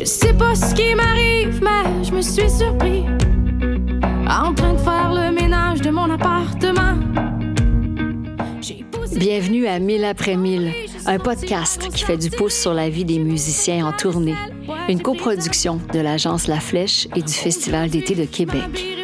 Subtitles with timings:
[0.00, 3.04] Je sais pas ce qui m'arrive, mais je me suis surpris.
[4.26, 6.96] En train de faire le ménage de mon appartement.
[9.14, 10.72] Bienvenue à Mille après mille,
[11.04, 14.36] un podcast qui fait du pouce sur la vie des musiciens en tournée,
[14.88, 18.99] une coproduction de l'agence La Flèche et du Festival d'été de Québec.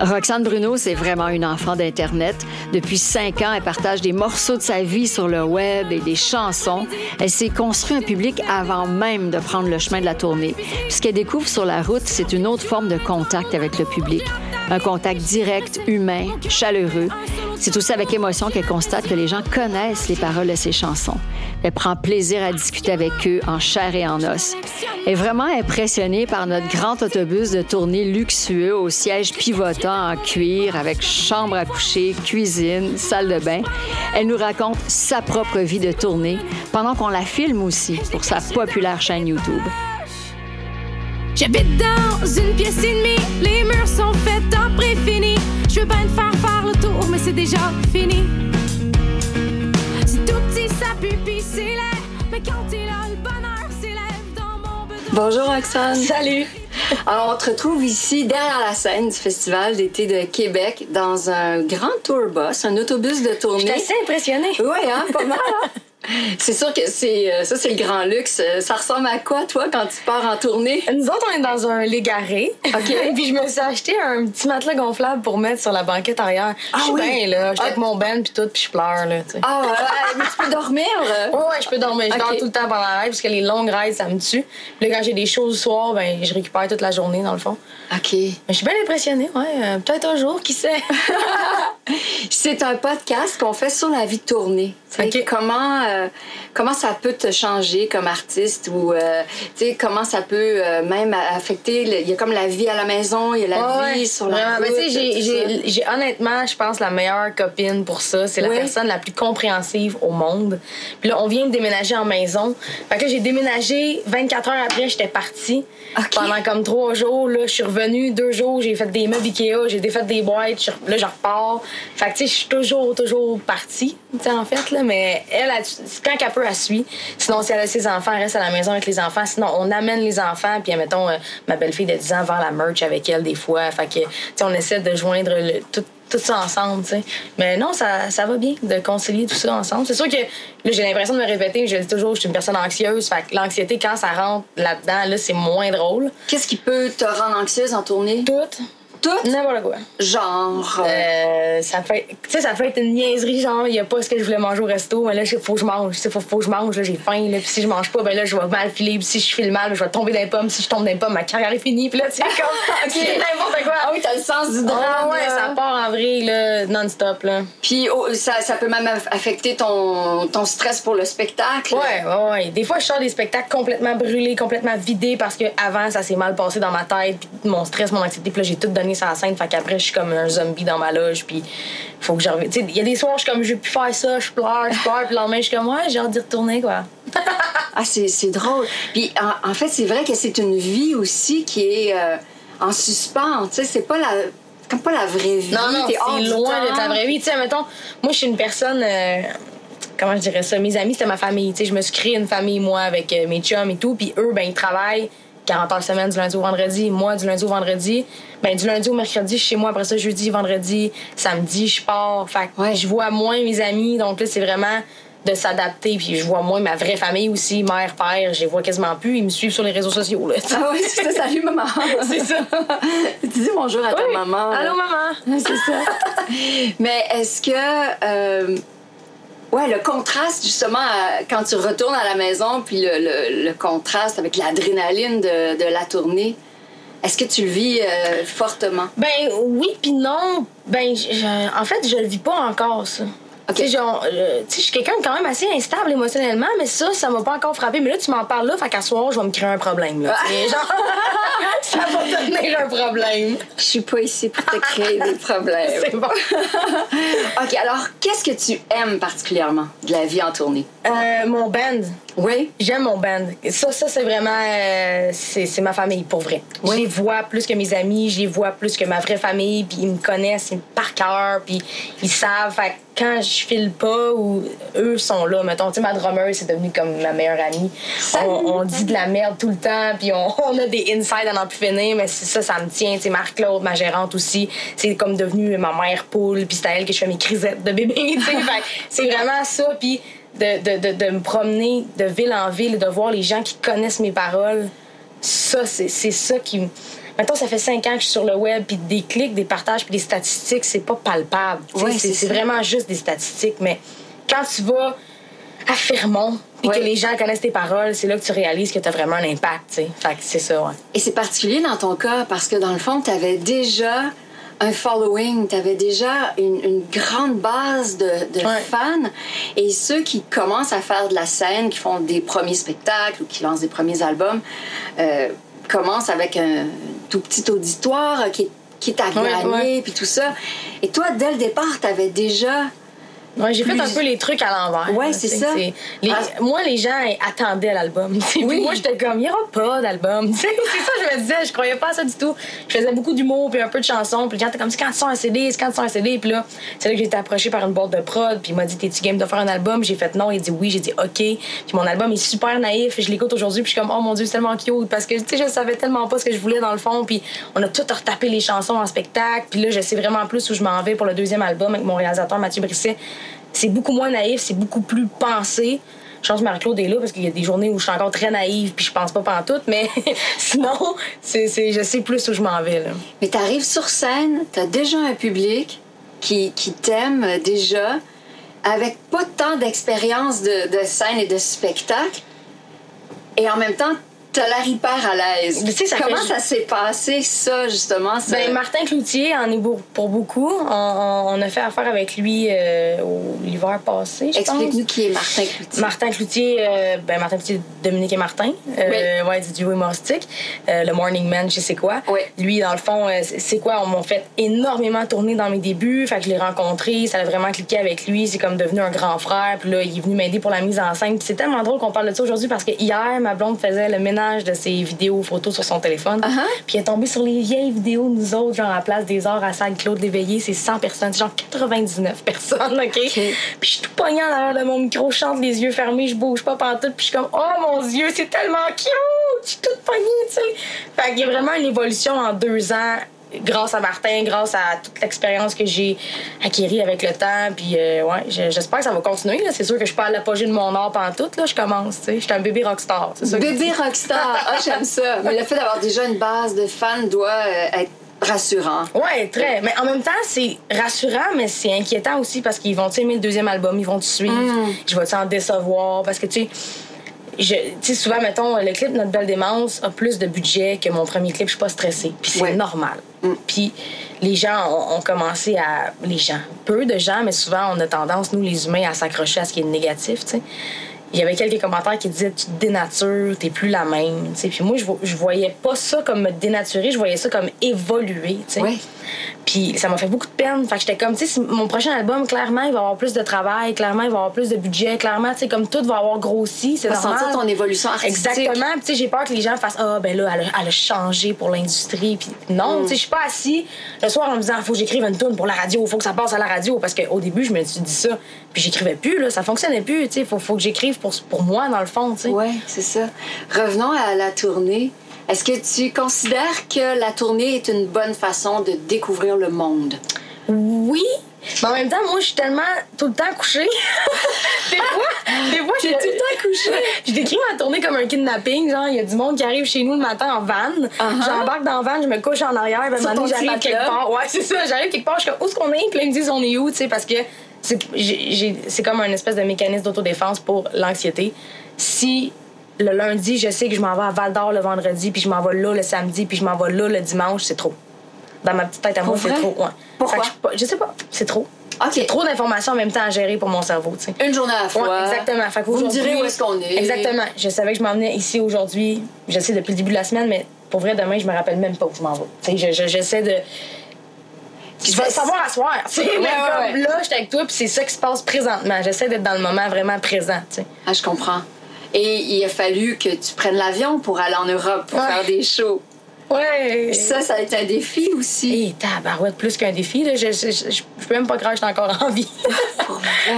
[0.00, 2.36] Roxane Bruno, c'est vraiment une enfant d'Internet.
[2.72, 6.14] Depuis cinq ans, elle partage des morceaux de sa vie sur le web et des
[6.14, 6.86] chansons.
[7.18, 10.54] Elle s'est construit un public avant même de prendre le chemin de la tournée.
[10.88, 14.22] Ce qu'elle découvre sur la route, c'est une autre forme de contact avec le public.
[14.70, 17.08] Un contact direct, humain, chaleureux.
[17.56, 21.16] C'est aussi avec émotion qu'elle constate que les gens connaissent les paroles de ses chansons.
[21.62, 24.54] Elle prend plaisir à discuter avec eux en chair et en os.
[25.06, 30.16] Elle est vraiment impressionnée par notre grand autobus de tournée luxueux au siège pivotant en
[30.16, 33.62] cuir avec chambre à coucher, cuisine, salle de bain.
[34.14, 36.38] Elle nous raconte sa propre vie de tournée
[36.72, 39.62] pendant qu'on la filme aussi pour sa populaire chaîne YouTube.
[41.38, 45.36] J'habite dans une pièce et demie, les murs sont faits en préfini.
[45.70, 47.58] Je veux bien te faire faire le tour, mais c'est déjà
[47.92, 48.24] fini.
[50.04, 54.58] C'est tout petit, ça pupille, c'est laid, mais quand t'es là, le bonheur s'élève dans
[54.58, 55.00] mon bedon.
[55.12, 55.94] Bonjour Roxane.
[55.94, 56.46] Salut!
[57.06, 61.62] Alors, on te retrouve ici derrière la scène du Festival d'été de Québec dans un
[61.62, 63.60] grand tour bus, un autobus de Je tournée.
[63.60, 64.52] suis assez impressionnée.
[64.58, 65.38] Oui, hein, pas mal.
[65.64, 65.68] hein?
[66.38, 68.40] C'est sûr que c'est euh, ça, c'est le grand luxe.
[68.44, 70.82] Euh, Ça ressemble à quoi, toi, quand tu pars en tournée?
[70.92, 72.52] Nous autres, on est dans un légaré.
[72.66, 72.94] OK.
[73.14, 76.54] puis je me suis acheté un petit matelas gonflable pour mettre sur la banquette arrière.
[76.72, 77.00] Ah je suis oui?
[77.02, 77.50] bien, là.
[77.50, 77.66] Je suis Ah.
[77.66, 79.16] avec mon band puis tout, puis je pleure, là.
[79.42, 79.68] Ah, ouais,
[80.16, 81.30] mais tu peux dormir, là?
[81.36, 82.08] Ouais, je peux dormir.
[82.12, 84.18] Je dors tout le temps pendant la ride parce que les longues rides, ça me
[84.18, 84.44] tue.
[84.80, 87.32] Puis là, quand j'ai des choses le soir, ben, je récupère toute la journée, dans
[87.32, 87.56] le fond.
[87.92, 88.12] OK.
[88.12, 89.44] Mais je suis bien impressionnée, ouais.
[89.62, 90.82] euh, Peut-être un jour, qui sait?
[92.30, 94.74] C'est un podcast qu'on fait sur la vie tournée.
[94.90, 95.24] Tu sais, OK.
[95.26, 96.08] Comment, euh,
[96.54, 99.22] comment ça peut te changer comme artiste ou euh,
[99.78, 101.84] comment ça peut euh, même affecter.
[101.84, 103.94] le- Il y a comme la vie à la maison, il y a la Ouais,
[103.94, 104.66] vie sur la route.
[105.64, 108.26] J'ai- honnêtement, je pense, la meilleure copine pour ça.
[108.26, 110.58] C'est la personne la plus compréhensive au monde.
[111.00, 112.54] Puis là, on vient de déménager en maison.
[112.90, 115.64] Fait que j'ai déménagé 24 heures après, j'étais partie.
[116.14, 119.68] Pendant comme trois jours, là, je suis revenue deux jours, j'ai fait des meubles Ikea,
[119.68, 121.60] j'ai défait des boîtes, là, je repars.
[121.96, 124.82] Fait que, tu sais, je suis toujours, toujours partie, tu sais, en fait, là.
[124.82, 125.64] Mais elle, elle,
[126.04, 126.86] quand qu'elle peut, elle suit.
[127.18, 129.26] Sinon, si elle a ses enfants, elle reste à la maison avec les enfants.
[129.26, 131.06] Sinon, on amène les enfants, puis, mettons,
[131.46, 133.70] ma belle-fille de 10 ans vend la merch avec elle des fois.
[133.70, 134.06] Fait que, tu
[134.36, 137.02] sais, on essaie de joindre le- tout, tout ça ensemble, tu sais.
[137.36, 139.86] Mais non, ça, ça va bien de concilier tout ça ensemble.
[139.86, 142.26] C'est sûr que là, j'ai l'impression de me répéter, je le dis toujours, je suis
[142.28, 143.08] une personne anxieuse.
[143.10, 146.10] Fait que l'anxiété, quand ça rentre là-dedans, là, c'est moins drôle.
[146.26, 148.24] Qu'est-ce qui peut te rendre anxieuse en tournée?
[148.24, 148.64] Tout,
[149.00, 149.28] Tout?
[149.30, 149.76] n'importe quoi.
[149.98, 150.82] Genre.
[150.84, 153.84] euh, Euh, ça fait tu sais ça peut être une niaiserie genre il y a
[153.84, 155.96] pas ce que je voulais manger au resto mais là il faut que je mange
[156.04, 158.02] il faut, faut que je mange là j'ai faim là puis si je mange pas
[158.02, 160.26] ben là je vais mal filer si je file mal je vais tomber dans les
[160.26, 162.22] pommes si je tombe dans les pommes ma carrière est finie puis là tu sais
[162.22, 165.10] comme c'est n'importe quoi Ah oui, t'as le sens du Ah drame.
[165.10, 167.40] ouais, ça part en vrille là non-stop là.
[167.62, 171.74] Puis oh, ça, ça peut même aff- affecter ton, ton stress pour le spectacle.
[171.74, 172.50] Ouais, ouais, ouais.
[172.50, 176.16] Des fois, je sors des spectacles complètement brûlés, complètement vidés parce que avant ça s'est
[176.16, 179.06] mal passé dans ma tête, mon stress, mon anxiété, puis là, j'ai tout donné sur
[179.06, 179.36] la scène.
[179.36, 181.42] Fait qu'après, je suis comme un zombie dans ma loge, puis
[182.00, 182.50] faut que je revienne.
[182.68, 184.66] Il y a des soirs, je suis comme, je veux plus faire ça, je pleure,
[184.70, 186.84] je pleure, puis le lendemain, je suis comme, ouais, j'ai hâte d'y retourner, quoi.
[187.80, 188.66] Ah, c'est c'est drôle.
[188.92, 192.16] Puis en, en fait, c'est vrai que c'est une vie aussi qui est euh,
[192.60, 193.46] en suspens.
[193.46, 194.08] Tu sais, c'est pas la.
[194.68, 195.52] Comme pas la vraie vie.
[195.54, 197.18] Non, non, T'es hors c'est loin d'être la vraie vie.
[197.20, 197.64] Tu sais, mettons,
[198.02, 198.82] moi, je suis une personne.
[198.82, 199.22] euh,
[199.96, 200.58] comment je dirais ça?
[200.58, 201.52] Mes amis, c'était ma famille.
[201.52, 203.94] Tu sais, je me suis créé une famille, moi, avec euh, mes chums et tout.
[203.94, 205.08] Puis eux, ben, ils travaillent
[205.48, 206.90] 40 heures semaine du lundi au vendredi.
[206.90, 208.04] Moi, du lundi au vendredi.
[208.42, 209.70] Ben, du lundi au mercredi, je suis chez moi.
[209.70, 212.28] Après ça, jeudi, vendredi, samedi, je pars.
[212.28, 212.74] Fait que Ouais.
[212.74, 213.96] je vois moins mes amis.
[213.98, 214.80] Donc là, c'est vraiment
[215.26, 215.96] de s'adapter.
[215.96, 218.34] Puis je vois moins ma vraie famille aussi, mère, père.
[218.34, 219.18] Je les vois quasiment plus.
[219.18, 220.34] Ils me suivent sur les réseaux sociaux, là.
[220.54, 221.22] Ah oui, c'est ça.
[221.24, 221.64] Salut, maman.
[222.08, 222.36] C'est ça.
[223.22, 224.12] tu dis bonjour à ta Oui.
[224.14, 224.50] maman.
[224.50, 225.38] Allô, maman?
[225.40, 225.80] C'est ça.
[226.78, 228.04] Mais est-ce que.
[228.04, 228.56] euh,
[229.52, 233.52] ouais, le contraste, justement, à- quand tu retournes à la maison, puis le, le- le
[233.54, 236.36] contraste avec l'adrénaline de, de la tournée,
[237.02, 238.88] est-ce que tu le vis euh, fortement?
[238.96, 239.08] Ben
[239.44, 240.44] oui puis non.
[240.66, 243.04] Ben je- en fait, je le vis pas encore ça.
[243.50, 243.54] Ok.
[243.56, 247.08] Tu sais, euh, je suis quelqu'un de quand même assez instable émotionnellement, mais ça, ça
[247.08, 247.80] m'a pas encore frappé.
[247.80, 250.02] Mais là, tu m'en parles là, fait qu'à soir, je vais me créer un problème.
[250.02, 250.14] Là,
[250.50, 250.72] genre,
[251.62, 253.38] ça va devenir un problème.
[253.56, 255.80] Je suis pas ici pour te créer des problèmes.
[255.82, 256.08] C'est bon.
[257.40, 260.66] OK, alors, qu'est-ce que tu aimes particulièrement de la vie en tournée?
[260.86, 261.82] Euh, mon band.
[262.18, 262.50] Oui.
[262.58, 263.26] J'aime mon band.
[263.48, 264.30] Ça, ça c'est vraiment.
[264.30, 266.42] euh, c'est ma famille, pour vrai.
[266.64, 266.70] Oui.
[266.72, 269.64] Je les vois plus que mes amis, je les vois plus que ma vraie famille,
[269.64, 271.62] puis ils me connaissent par cœur, puis
[272.02, 272.52] ils savent.
[272.52, 274.42] Fait que quand je file pas ou
[274.76, 277.70] eux sont là, mettons, tu sais, ma drummer, c'est devenu comme ma meilleure amie.
[278.26, 281.28] On, on dit de la merde tout le temps, puis on, on a des insides
[281.28, 282.96] à n'en plus finir, mais c'est ça, ça me tient.
[282.96, 286.70] Tu sais, Marc-Claude, ma gérante aussi, c'est comme devenu ma mère poule, puis c'est à
[286.76, 288.32] elle que je fais mes crisettes de bébé, tu sais.
[288.88, 290.00] C'est vraiment ça, puis
[290.38, 293.54] de, de, de, de me promener de ville en ville, de voir les gens qui
[293.56, 294.68] connaissent mes paroles,
[295.20, 296.68] ça, c'est ça qui.
[297.18, 299.44] Mettons, ça fait cinq ans que je suis sur le web, puis des clics, des
[299.44, 301.62] partages, puis des statistiques, c'est pas palpable.
[301.74, 303.56] Ouais, c'est vraiment juste des statistiques.
[303.60, 303.80] Mais
[304.30, 304.96] quand tu vas
[305.66, 306.78] à Fermont, puis Ouais.
[306.78, 309.16] que les gens connaissent tes paroles, c'est là que tu réalises que tu as vraiment
[309.16, 309.62] un impact.
[309.68, 309.88] tu sais.
[309.98, 310.72] Fait que c'est ça, ouais.
[310.94, 314.04] Et c'est particulier dans ton cas parce que dans le fond, tu avais déjà
[314.60, 318.60] un following, tu avais déjà une, une grande base de, de Ouais.
[318.60, 319.08] fans.
[319.56, 323.26] Et ceux qui commencent à faire de la scène, qui font des premiers spectacles ou
[323.26, 324.40] qui lancent des premiers albums,
[324.98, 325.28] euh,
[325.68, 326.66] commencent avec un
[327.08, 328.50] tout petit auditoire qui est,
[328.80, 329.10] qui est à
[329.82, 330.34] puis tout ça.
[330.82, 332.64] Et toi, dès le départ, tu avais déjà...
[333.38, 334.96] Ouais, j'ai fait un peu les trucs à l'envers.
[334.96, 335.54] Ouais, c'est ça.
[335.54, 335.72] les-
[336.10, 336.18] Ah.
[336.40, 336.90] Moi, les gens
[337.26, 338.18] attendaient l'album.
[338.42, 338.60] Oui.
[338.60, 340.32] Moi, j'étais comme, il n'y aura pas d'album.
[340.34, 342.34] C'est ça, que je me disais, je croyais pas à ça du tout.
[342.68, 344.28] Je faisais beaucoup d'humour, puis un peu de chansons.
[344.28, 345.84] Puis les gens étaient comme, c'est quand tu sors un CD, c'est quand tu sors
[345.84, 346.18] un CD.
[346.18, 346.44] Puis là,
[346.78, 348.40] c'est là que j'ai été approchée par une boîte de prod.
[348.42, 349.84] Puis il m'a dit, t'es-tu game de faire un album?
[349.84, 350.30] J'ai fait non.
[350.30, 350.70] Il dit oui.
[350.70, 351.12] J'ai dit OK.
[351.14, 351.38] Puis
[351.74, 352.94] mon album est super naïf.
[353.00, 354.88] Je l'écoute aujourd'hui, puis je suis comme, oh mon Dieu, c'est tellement cute.
[354.88, 357.04] Parce que, tu sais, je savais tellement pas ce que je voulais dans le fond.
[357.04, 357.22] Puis
[357.54, 359.46] on a tout retapé les chansons en spectacle.
[359.50, 361.86] Puis là, je sais vraiment plus où je m'en vais pour le deuxième album avec
[361.86, 362.96] mon réalisateur Mathieu Brisset.
[363.52, 365.80] C'est beaucoup moins naïf, c'est beaucoup plus pensé.
[366.22, 367.92] Je pense que Marie-Claude est là parce qu'il y a des journées où je suis
[367.92, 369.88] encore très naïve puis je pense pas pantoute, mais
[370.38, 372.80] sinon, c'est, je sais plus où je m'en vais.
[372.80, 372.90] Là.
[373.22, 375.80] Mais tu arrives sur scène, tu as déjà un public
[376.20, 377.96] qui, qui t'aime déjà,
[378.64, 382.22] avec pas tant d'expérience de, de scène et de spectacle,
[383.36, 383.94] et en même temps,
[384.32, 385.62] tu as l'air hyper à l'aise.
[385.64, 388.20] Mais tu sais, ça Comment fait- ça s'est passé, ça, justement?
[388.20, 388.36] ça?
[388.36, 389.58] Ben, Martin Cloutier en est
[389.94, 390.50] pour, beaucoup.
[390.70, 392.96] On, a fait affaire avec lui euh,
[393.42, 394.38] l'hiver passé, je.
[394.40, 395.80] Explique-nous qui est Martin Cloutier.
[395.80, 400.28] Martin Cloutier, euh, ben Martin Cloutier, Dominique et Martin, euh, ouais, du duo humoristique,
[400.66, 402.02] le Morning Man, je sais quoi.
[402.08, 402.20] Oui.
[402.38, 406.06] Lui, dans le fond, euh, c'est quoi, on m'a fait énormément tourner dans mes débuts,
[406.06, 408.90] fait que je l'ai rencontré, ça a vraiment cliqué avec lui, c'est comme devenu un
[408.90, 411.62] grand frère, puis là, il est venu m'aider pour la mise en scène, c'est tellement
[411.62, 414.52] drôle qu'on parle de ça aujourd'hui parce que hier, ma blonde faisait le ménage de
[414.54, 416.40] ses vidéos, photos sur son téléphone, Uh-huh.
[416.66, 419.26] puis elle est tombée sur les vieilles vidéos de nous autres, genre à Place des
[419.26, 422.92] Arts, à salle Claude Léveillé, c'est 100 personnes, c'est genre 99 personnes, OK?
[422.92, 426.08] Puis je suis tout pognant à l'arrière de mon micro, je chante les yeux fermés,
[426.08, 428.88] je bouge pas pantoute, puis je suis comme, oh mon Dieu, c'est tellement cute!
[429.44, 430.40] Je suis toute pognée, tu sais.
[430.96, 432.96] Fait qu'il y a vraiment une évolution en deux ans
[433.44, 435.96] grâce à Martin, grâce à toute l'expérience que j'ai
[436.44, 437.48] acquérie avec le temps.
[437.56, 439.42] Puis, euh, ouais, je- j'espère que ça va continuer.
[439.52, 441.46] C'est sûr que je suis pas à l'apogée de mon art pantoute, là.
[441.46, 442.14] Je commence, tu sais.
[442.16, 443.12] Je suis un bébé rockstar.
[443.14, 445.18] C'est ça Bébé rockstar, ah, j'aime ça.
[445.24, 447.90] Mais le fait d'avoir déjà une base de fans doit euh, être
[448.20, 448.82] rassurant.
[448.94, 449.60] Ouais, très.
[449.60, 453.20] Mais en même temps, c'est rassurant, mais c'est inquiétant aussi parce qu'ils vont aimer le
[453.20, 454.34] deuxième album, ils vont te suivre.
[454.34, 454.72] Mm.
[454.86, 456.02] Je vais en décevoir?
[456.02, 456.48] Parce que tu sais.
[457.38, 460.88] Je, tu sais, souvent, mettons, le clip Notre Belle Démence a plus de budget que
[460.90, 461.46] mon premier clip.
[461.48, 462.12] Je suis pas stressée.
[462.20, 462.54] Puis c'est Ouais.
[462.54, 462.98] normal.
[463.46, 463.72] Puis
[464.22, 465.92] les gens ont, ont commencé à.
[466.04, 466.40] Les gens.
[466.64, 469.52] Peu de gens, mais souvent, on a tendance, nous, les humains, à s'accrocher à ce
[469.52, 470.40] qui est négatif, tu sais.
[471.12, 474.32] Il y avait quelques commentaires qui disaient Tu te dénatures, t'es plus la même.
[474.34, 474.48] tu sais.
[474.48, 477.48] Puis moi, je, vo- je voyais pas ça comme me dénaturer, je voyais ça comme
[477.62, 478.38] évoluer.
[478.46, 478.60] tu sais.
[478.60, 478.76] Ouais.
[479.44, 480.66] Puis ça m'a fait beaucoup de peine.
[480.66, 483.22] Fait que j'étais comme, tu sais, mon prochain album, clairement, il va avoir plus de
[483.22, 486.18] travail, clairement, il va avoir plus de budget, clairement, tu sais, comme tout va avoir
[486.18, 487.18] grossi, c'est normal.
[487.18, 488.26] sentir ton évolution artistique.
[488.26, 488.72] Exactement.
[488.72, 490.68] Puis, tu sais, j'ai peur que les gens fassent Ah, ben là, elle a, elle
[490.68, 492.16] a changé pour l'industrie.
[492.16, 493.66] Puis non, tu sais, je suis pas assis
[494.02, 496.04] le soir en me disant Faut que j'écrive une tune pour la radio, faut que
[496.04, 496.78] ça passe à la radio.
[496.78, 498.18] Parce qu'au début, je me suis dit ça.
[498.52, 500.08] Puis j'écrivais plus, là, ça fonctionnait plus.
[500.08, 502.28] Tu sais, faut, faut que j'écrive pour, pour moi, dans le fond, tu sais.
[502.28, 503.08] Oui, c'est ça.
[503.54, 504.92] Revenons à la tournée.
[505.28, 509.94] Est-ce que tu considères que la tournée est une bonne façon de découvrir le monde?
[510.48, 511.04] Oui.
[511.62, 512.62] Mais en même temps, moi, je suis tellement
[512.96, 513.68] tout le temps couchée.
[514.70, 515.04] des fois,
[515.50, 516.84] des fois, je T'es tout le temps couchée.
[517.06, 518.70] Je décris ma tournée comme un kidnapping.
[518.70, 520.72] Genre, il y a du monde qui arrive chez nous le matin en van.
[520.80, 521.24] Uh-huh.
[521.24, 522.82] J'embarque dans la van, je me couche en arrière.
[522.90, 524.10] Ben, donné, petit j'arrive quelque part.
[524.10, 524.64] Ouais, c'est ça.
[524.66, 525.90] J'arrive quelque part, je suis comme, où est-ce qu'on est?
[525.90, 526.70] Puis là, ils me disent, on est où?
[526.70, 527.14] Tu sais, parce que
[527.62, 531.32] c'est comme un espèce de mécanisme d'autodéfense pour l'anxiété.
[531.76, 532.32] Si
[532.78, 535.28] le lundi, je sais que je m'en vais à Val d'Or le vendredi, puis je
[535.28, 537.74] m'en vais là le samedi, puis je m'en vais là le dimanche, c'est trop.
[538.44, 539.54] Dans ma petite tête à moi, c'est trop.
[539.58, 539.66] Ouais.
[539.98, 540.22] Pourquoi?
[540.52, 541.46] Je, suis je sais pas, c'est trop.
[541.92, 543.94] C'est trop d'informations en même temps à gérer pour mon cerveau.
[544.24, 544.88] Une journée à la fois.
[544.88, 545.48] Ouais, exactement.
[545.50, 546.76] Fait Vous me direz où est-ce qu'on est.
[546.76, 547.22] Exactement.
[547.36, 549.02] Je savais que je m'en venais ici aujourd'hui.
[549.28, 551.56] Je sais depuis le début de la semaine, mais pour vrai, demain, je me rappelle
[551.56, 552.24] même pas où je m'en vais.
[552.42, 553.34] Sais, je- je- j'essaie de.
[554.84, 555.72] Je vais savoir à soir.
[555.88, 556.28] tu sais, Ouais, mais ouais,
[556.72, 556.82] comme ouais.
[556.82, 558.80] là, j'étais avec toi, puis c'est ça qui se passe présentement.
[558.82, 560.40] J'essaie d'être dans le moment vraiment présent.
[560.86, 561.40] Ah, je comprends.
[561.94, 565.06] Et il a fallu que tu prennes l'avion pour aller en Europe pour Ouais.
[565.06, 565.80] faire des shows.
[566.30, 566.92] Ouais.
[566.92, 568.66] Ça, ça a été un défi aussi.
[568.66, 570.04] Et tabarouette, plus qu'un défi.
[570.04, 570.14] Là.
[570.14, 572.28] Je, je, je, je peux même pas croire que j'étais encore en vie.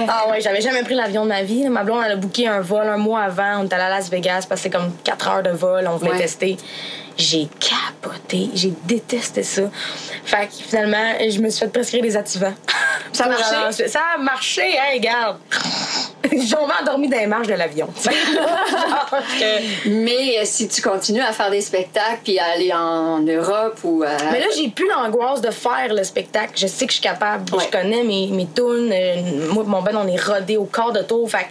[0.09, 1.69] Ah ouais, j'avais jamais pris l'avion de ma vie.
[1.69, 3.61] Ma blonde, elle a booké un vol un mois avant.
[3.61, 5.87] On est allé à Las Vegas parce que c'est comme 4 heures de vol.
[5.89, 6.19] On voulait Ouais.
[6.19, 6.57] tester.
[7.17, 8.49] J'ai capoté.
[8.55, 9.63] J'ai détesté ça.
[10.25, 12.55] Fait que finalement, je me suis fait prescrire des activants.
[13.13, 13.87] Ça a marché?
[13.89, 15.39] Ça a marché, hein, regarde.
[16.33, 17.89] J'ai endormi dans les marches de l'avion.
[19.87, 24.03] Mais euh, si tu continues à faire des spectacles puis à aller en Europe ou
[24.03, 24.31] à...
[24.31, 26.53] Mais là, j'ai plus l'angoisse de faire le spectacle.
[26.57, 27.55] Je sais que je suis capable.
[27.55, 27.65] Ouais.
[27.65, 28.93] Je connais mes, mes tunes.
[28.93, 31.31] Euh, Moi, mon ben, on est rodé au quart de tour.
[31.31, 31.51] Fait que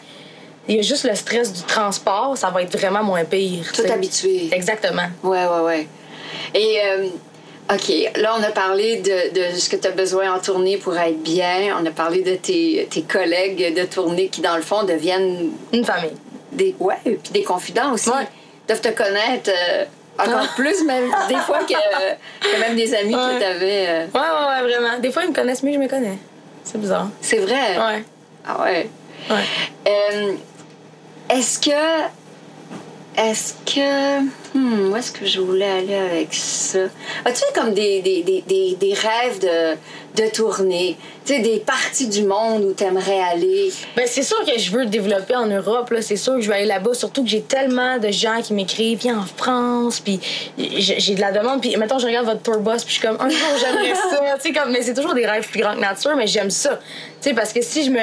[0.68, 2.38] il y a juste le stress du transport.
[2.38, 3.72] Ça va être vraiment moins pire.
[3.74, 4.50] Tout habitué.
[4.52, 5.08] Exactement.
[5.24, 5.88] Ouais, ouais, ouais.
[6.54, 7.08] Et, euh,
[7.72, 10.98] OK, là, on a parlé de, de ce que tu as besoin en tournée pour
[10.98, 11.78] être bien.
[11.80, 15.86] On a parlé de tes, tes collègues de tournée qui, dans le fond, deviennent Une
[15.86, 16.16] famille.
[16.52, 16.76] des...
[16.80, 18.10] Ouais, puis des confidents aussi.
[18.10, 18.28] Ouais.
[18.68, 19.86] doivent te connaître euh,
[20.18, 20.54] encore Ah.
[20.56, 21.74] plus, même des fois que,
[22.42, 24.08] que même des amis que tu avais.
[24.14, 25.00] Ouais, ouais, ouais, vraiment.
[25.00, 26.18] Des fois, ils me connaissent mieux que je me connais.
[26.64, 27.10] C'est bizarre.
[27.22, 27.78] C'est vrai?
[27.78, 28.04] Ouais.
[28.48, 28.90] Ah ouais.
[29.30, 29.44] Ouais.
[29.88, 30.34] Euh,
[31.30, 31.70] est-ce que.
[33.20, 34.22] Est-ce que.
[34.58, 36.86] Hmm, où est-ce que je voulais aller avec ça?
[37.26, 40.98] As-tu comme des, des, des, des, rêves de, de tournée?
[41.26, 43.74] Tu sais, des parties du monde où tu aimerais aller?
[43.98, 45.90] Ben, c'est sûr que je veux développer en Europe.
[45.90, 46.02] Là.
[46.02, 46.94] C'est sûr que je vais aller là-bas.
[46.94, 49.00] Surtout que j'ai tellement de gens qui m'écrivent.
[49.00, 50.00] Viens en France.
[50.00, 50.22] Puis
[50.58, 51.60] j'ai de la demande.
[51.60, 52.86] Puis mettons, je regarde votre tour bus.
[52.86, 54.20] Puis je suis comme, un jour, j'aimerais ça.
[54.42, 56.16] Tu sais, comme, mais c'est toujours des rêves plus grands que nature.
[56.16, 56.80] Mais j'aime ça.
[57.22, 58.00] Tu sais, parce que si je me.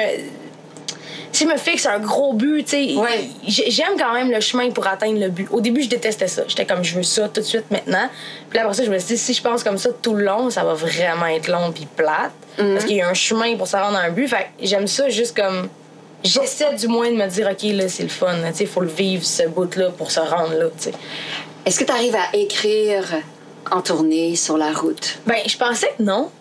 [1.31, 3.27] Si je me fixe un gros but, tu sais, Ouais.
[3.47, 5.47] j'aime quand même le chemin pour atteindre le but.
[5.51, 6.43] Au début, je détestais ça.
[6.47, 8.09] J'étais comme, je veux ça tout de suite maintenant.
[8.49, 10.23] Puis là, après ça, je me suis dit, si je pense comme ça tout le
[10.25, 12.31] long, ça va vraiment être long puis plate.
[12.57, 14.27] Parce qu'il y a un chemin pour se rendre à un but.
[14.27, 15.69] Fait que j'aime ça juste comme.
[16.23, 18.33] J'essaie du moins de me dire, OK, là, c'est le fun.
[18.51, 20.91] Tu sais, faut le vivre, ce bout-là, pour se rendre là, tu sais.
[21.65, 23.03] Est-ce que tu arrives à écrire
[23.71, 25.19] en tournée, sur la route?
[25.27, 26.31] Ben, je pensais que non.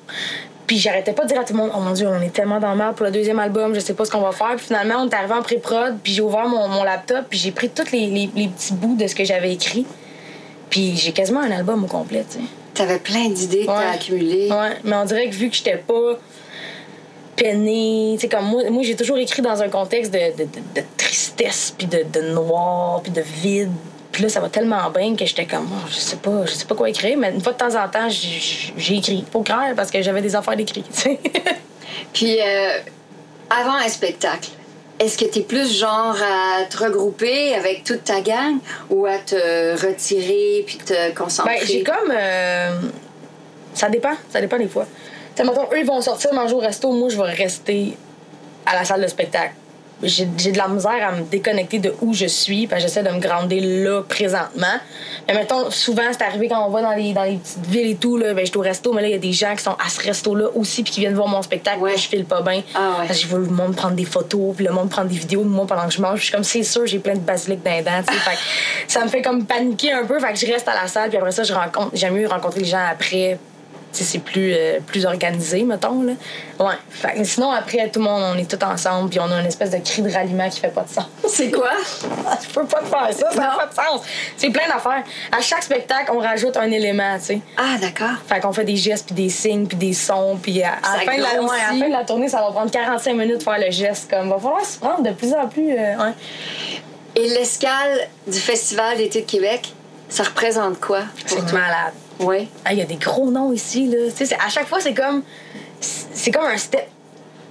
[0.66, 2.58] Puis j'arrêtais pas de dire à tout le monde, oh mon dieu, on est tellement
[2.58, 4.54] dans le mal pour le deuxième album, je sais pas ce qu'on va faire.
[4.56, 7.52] Puis finalement, on est arrivé en pré-prod, puis j'ai ouvert mon, mon laptop, puis j'ai
[7.52, 9.86] pris tous les, les- les petits bouts de ce que j'avais écrit.
[10.68, 12.44] Puis j'ai quasiment un album au complet, tu sais.
[12.74, 13.86] Tu avais plein d'idées que Ouais.
[13.94, 14.48] accumulées.
[14.50, 16.18] Ouais, mais on dirait que vu que j'étais pas
[17.36, 20.80] peinée, tu sais, comme moi, moi j'ai toujours écrit dans un contexte de, de, de-
[20.80, 23.70] de tristesse, puis de, de noir, puis de vide.
[24.16, 26.64] Puis là, ça va tellement bien que j'étais comme, oh, je sais pas, je sais
[26.64, 29.22] pas quoi écrire, mais une fois de temps en temps, j'ai écrit.
[29.30, 30.82] Pour clair, parce que j'avais des affaires d'écrit.
[32.14, 32.78] Puis, euh,
[33.50, 34.48] avant un spectacle,
[34.98, 38.56] est-ce que tu es plus genre à te regrouper avec toute ta gang
[38.88, 39.34] ou à te
[39.86, 41.58] retirer puis te concentrer?
[41.58, 42.10] Ben, j'ai comme.
[42.10, 42.80] euh,
[43.74, 44.86] ça dépend, ça dépend des fois.
[45.36, 47.94] Tu eux, ils vont sortir manger au resto, moi, je vais rester
[48.64, 49.52] à la salle de spectacle.
[50.02, 53.08] J'ai de la misère à me déconnecter de où je suis, parce que j'essaie de
[53.08, 54.66] me grandir là, présentement.
[55.26, 57.94] Mais mettons, souvent, c'est arrivé quand on va dans les, dans les petites villes et
[57.96, 59.62] tout, là, ben, je suis au resto, mais là, il y a des gens qui
[59.62, 61.92] sont à ce resto-là aussi, puis qui viennent voir mon spectacle, Ouais.
[61.94, 62.62] puis je file pas bien.
[62.74, 63.14] Ah ouais.
[63.14, 65.86] Je le monde prendre des photos, puis le monde prendre des vidéos de moi pendant
[65.86, 66.18] que je mange.
[66.20, 68.02] Je suis comme, c'est sûr, j'ai plein de basilic dans les dents.
[68.06, 68.38] Fait que
[68.92, 70.20] ça me fait comme paniquer un peu.
[70.20, 72.60] Fait que je reste à la salle, puis après ça, je rencontre, j'aime mieux rencontrer
[72.60, 73.38] les gens après.
[73.92, 76.12] C'est plus, euh, plus organisé, mettons, là.
[76.60, 76.74] Ouais.
[76.90, 79.70] Fait sinon, après, tout le monde, on est tous ensemble, puis on a une espèce
[79.70, 81.06] de cri de ralliement qui fait pas de sens.
[81.28, 81.70] C'est quoi?
[82.02, 84.02] Je peux pas te faire ça, ça n'a pas de sens.
[84.36, 85.02] C'est plein d'affaires.
[85.32, 87.40] À chaque spectacle, on rajoute un élément, tu sais.
[87.56, 88.16] Ah, d'accord.
[88.28, 90.98] Fait qu'on fait des gestes, puis des signes, puis des sons, puis à, à la
[91.04, 91.50] Ça fin de la, grossit.
[91.52, 93.70] ouais, à la fin de la tournée, ça va prendre 45 minutes de faire le
[93.70, 94.10] geste.
[94.10, 95.72] Comme, va falloir se prendre de plus en plus.
[95.72, 96.10] euh.
[97.14, 99.72] Et l'escale du Festival d'été de Québec,
[100.10, 101.58] ça représente quoi pour toi?
[101.60, 101.94] malade.
[102.20, 102.48] Oui.
[102.64, 104.10] Ah, Il y a des gros noms ici, là.
[104.16, 105.22] Tu sais, à chaque fois, c'est comme.
[105.80, 106.88] C'est comme un step.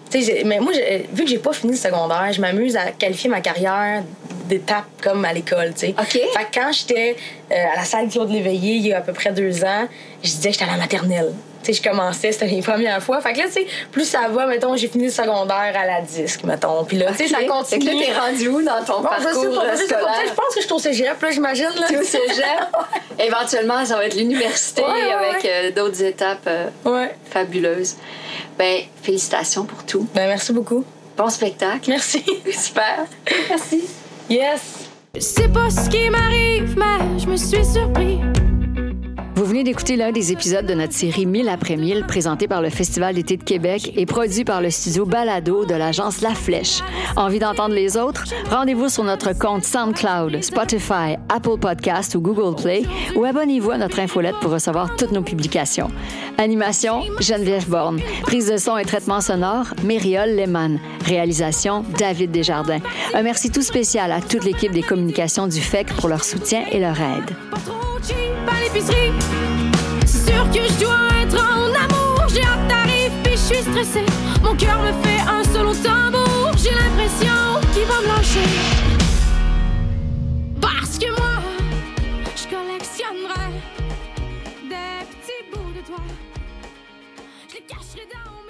[0.09, 0.71] Tu sais, mais moi,
[1.13, 4.03] vu que j'ai pas fini le secondaire, je m'amuse à qualifier ma carrière
[4.47, 5.95] d'étape comme à l'école, tu sais.
[5.97, 6.11] OK.
[6.11, 7.15] Fait que quand j'étais
[7.51, 9.87] euh, à la salle Claude Léveillé, il y a à peu près deux ans,
[10.23, 11.33] je disais que j'étais à la maternelle.
[11.65, 13.19] Tu sais, je commençais, c'était les premières fois.
[13.21, 16.01] Fait que là, tu sais, plus ça va, mettons, j'ai fini le secondaire à la
[16.01, 16.83] disque, mettons.
[16.85, 17.83] Puis là, tu sais, ça continue.
[17.85, 19.75] Fait que là, t'es rendu où dans ton Bon, parcours je pas.
[19.75, 20.21] scolaire?
[20.27, 21.65] Je pense que je suis au cégep, là, j'imagine.
[21.67, 22.45] Au cégep.
[23.19, 25.49] Éventuellement, ça va être l'université Ouais, ouais, avec ouais.
[25.51, 27.15] euh, d'autres étapes euh, Ouais.
[27.31, 27.95] fabuleuses.
[28.57, 30.07] Ben, félicitations pour tout.
[30.13, 30.85] Ben, merci beaucoup.
[31.17, 31.89] Bon spectacle.
[31.89, 32.23] Merci.
[32.51, 33.05] Super.
[33.49, 33.83] Merci.
[34.29, 34.61] Yes.
[35.15, 38.19] Je sais pas ce qui m'arrive, mais je me suis surpris.
[39.55, 43.15] Venez d'écouter l'un des épisodes de notre série 1000 après 1000 présenté par le Festival
[43.15, 46.81] d'été de Québec et produit par le studio Balado de l'agence La Flèche.
[47.15, 48.25] Envie d'entendre les autres?
[48.49, 52.83] Rendez-vous sur notre compte SoundCloud, Spotify, Apple Podcast ou Google Play
[53.15, 55.87] ou abonnez-vous à notre infolette pour recevoir toutes nos publications.
[56.37, 58.01] Animation, Geneviève Borne.
[58.23, 60.81] Prise de son et traitement sonore, Mériole Lehmann.
[61.05, 62.81] Réalisation, David Desjardins.
[63.13, 66.79] Un merci tout spécial à toute l'équipe des communications du FEC pour leur soutien et
[66.81, 67.84] leur aide.
[68.07, 69.11] Pas l'épicerie.
[70.05, 72.27] Sûr que je dois être en amour.
[72.29, 74.05] J'ai un tarif puis je suis stressée.
[74.43, 76.51] Mon cœur me fait un solo tambour.
[76.57, 78.15] J'ai l'impression qu'il va me.
[80.61, 81.41] Parce que moi,
[82.35, 83.49] je collectionnerai
[84.69, 86.01] des petits bouts de toi.
[87.49, 88.44] Je les cacherai dans